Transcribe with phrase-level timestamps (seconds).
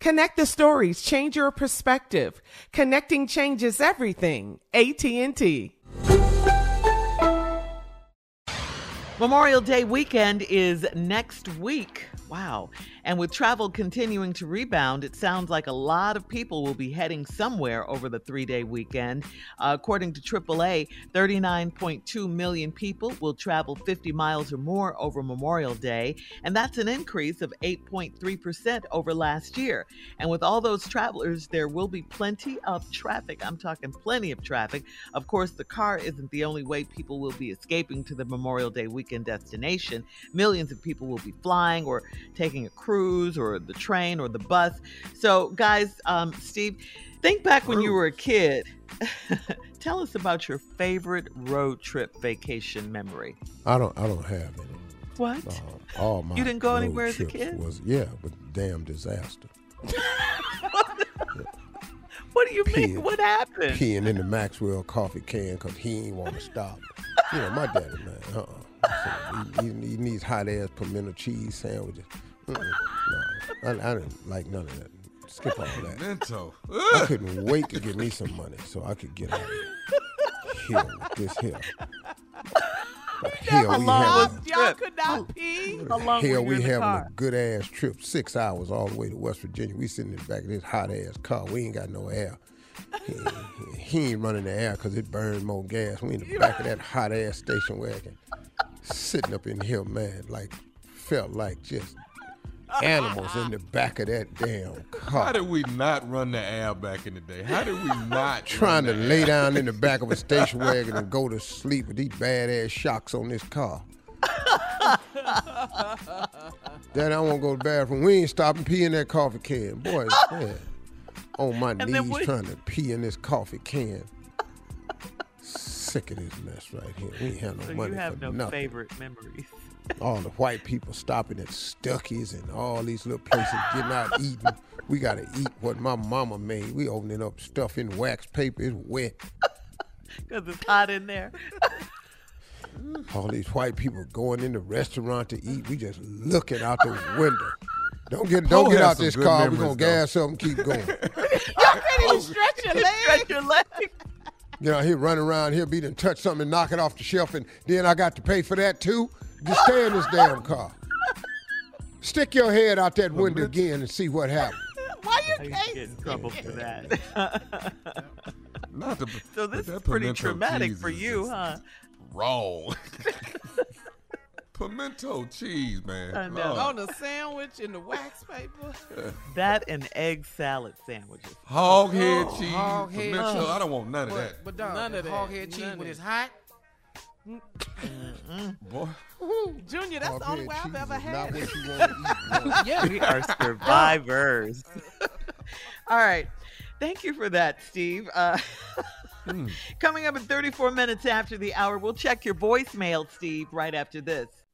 [0.00, 2.40] Connect the stories, change your perspective.
[2.72, 4.58] Connecting changes everything.
[4.72, 5.76] AT&T.
[9.18, 12.06] Memorial Day weekend is next week.
[12.30, 12.70] Wow.
[13.02, 16.92] And with travel continuing to rebound, it sounds like a lot of people will be
[16.92, 19.24] heading somewhere over the three day weekend.
[19.58, 25.74] Uh, according to AAA, 39.2 million people will travel 50 miles or more over Memorial
[25.74, 26.14] Day,
[26.44, 29.86] and that's an increase of 8.3% over last year.
[30.20, 33.44] And with all those travelers, there will be plenty of traffic.
[33.44, 34.84] I'm talking plenty of traffic.
[35.14, 38.70] Of course, the car isn't the only way people will be escaping to the Memorial
[38.70, 40.04] Day weekend destination.
[40.32, 42.04] Millions of people will be flying or
[42.34, 44.80] taking a cruise or the train or the bus.
[45.14, 46.76] So, guys, um, Steve,
[47.22, 48.66] think back when you were a kid.
[49.80, 53.36] Tell us about your favorite road trip vacation memory.
[53.64, 53.96] I don't.
[53.98, 54.68] I don't have any.
[55.16, 55.46] What?
[55.46, 57.58] Uh, all my You didn't go anywhere as a kid?
[57.58, 59.48] Was yeah, but damn disaster.
[62.32, 63.02] What do you mean?
[63.02, 63.78] What happened?
[63.78, 66.78] Peeing in the Maxwell coffee can because he ain't want to stop.
[67.32, 68.18] You know, my daddy, man.
[68.34, 68.59] Uh-uh.
[69.04, 72.04] So he, he, he needs hot ass pimento cheese sandwiches.
[72.48, 72.72] Mm-mm,
[73.62, 74.90] no, I, I didn't like none of that.
[75.28, 75.98] Skip all that.
[75.98, 76.54] Pimento.
[76.70, 79.48] I couldn't wait to get me some money so I could get out of
[80.66, 81.60] here with this here.
[83.22, 85.78] The hell we having, Y'all could not pee.
[86.22, 89.40] Hell we in having a good ass trip, six hours all the way to West
[89.40, 89.76] Virginia.
[89.76, 91.44] We sitting in the back of this hot ass car.
[91.44, 92.38] We ain't got no air.
[93.06, 93.20] He, he-
[93.78, 96.00] he ain't running the air because it burned more gas.
[96.00, 98.16] We in the back of that hot ass station wagon,
[98.82, 100.52] sitting up in here, man, like
[100.82, 101.94] felt like just
[102.82, 105.00] animals in the back of that damn car.
[105.02, 105.32] How car.
[105.34, 107.42] did we not run the air back in the day?
[107.42, 109.26] How did we not Trying to the lay air?
[109.26, 112.70] down in the back of a station wagon and go to sleep with these badass
[112.70, 113.82] shocks on this car.
[116.92, 118.02] Daddy, I want to go to the bathroom.
[118.02, 119.76] We ain't stopping pee in that coffee can.
[119.76, 120.54] Boy, man,
[121.38, 124.04] on my then knees we- trying to pee in this coffee can.
[125.90, 127.10] Sick of this mess right here.
[127.20, 128.50] We ain't have no So money you have for no nothing.
[128.52, 129.44] favorite memories.
[130.00, 134.38] All the white people stopping at Stuckey's and all these little places getting out eating.
[134.86, 136.70] We got to eat what my mama made.
[136.76, 138.62] We opening up stuff in wax paper.
[138.62, 139.14] It's wet.
[140.28, 141.30] Because it's hot in there.
[143.14, 145.68] All these white people going in the restaurant to eat.
[145.68, 147.50] We just looking out the window.
[148.10, 149.48] Don't get don't get out this car.
[149.50, 149.74] We're gonna though.
[149.76, 150.80] gas up and keep going.
[150.80, 152.96] Y'all can't even oh, stretch your legs.
[153.02, 153.64] Stretch your leg.
[154.60, 157.02] You know, he'll run around, he'll be done touch something and knock it off the
[157.02, 159.10] shelf, and then I got to pay for that too.
[159.42, 160.70] Just stay in this damn car.
[162.02, 164.60] Stick your head out that window again and see what happens.
[165.02, 167.00] Why you I used to can't get in trouble for that.
[168.72, 171.56] Not the, so this that is pretty pimento traumatic cheese for you, huh?
[172.12, 172.74] Wrong.
[174.88, 176.16] pimento cheese, man.
[176.16, 176.54] I know.
[176.54, 176.78] Lord.
[176.78, 178.72] On a sandwich in the wax paper.
[179.34, 181.34] That and egg salad sandwiches.
[181.44, 182.52] Hog head Oh, cheese.
[182.52, 183.40] hog head pimento.
[183.40, 183.48] cheese.
[183.50, 184.44] I don't want none of that.
[184.44, 185.10] But dog, None of that.
[185.10, 186.30] hog head cheese None when it's hot.
[188.70, 188.88] Boy.
[189.68, 191.40] Junior, that's the only way I've ever had it.
[191.42, 192.66] what you want to eat.
[192.66, 192.86] Yeah.
[192.86, 194.62] We are survivors.
[195.88, 196.26] All right.
[196.80, 198.08] Thank you for that, Steve.
[198.14, 198.38] Uh,
[199.78, 204.00] Coming up in 34 minutes after the hour, we'll check your voicemail, Steve, right after
[204.00, 204.26] this.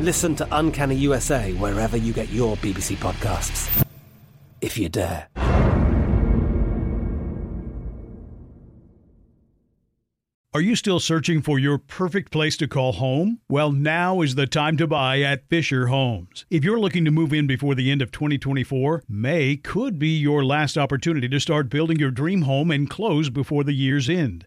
[0.00, 3.86] Listen to Uncanny USA wherever you get your BBC podcasts,
[4.62, 5.28] if you dare.
[10.52, 13.40] Are you still searching for your perfect place to call home?
[13.48, 16.46] Well, now is the time to buy at Fischer Homes.
[16.50, 20.44] If you're looking to move in before the end of 2024, May could be your
[20.44, 24.46] last opportunity to start building your dream home and close before the year's end.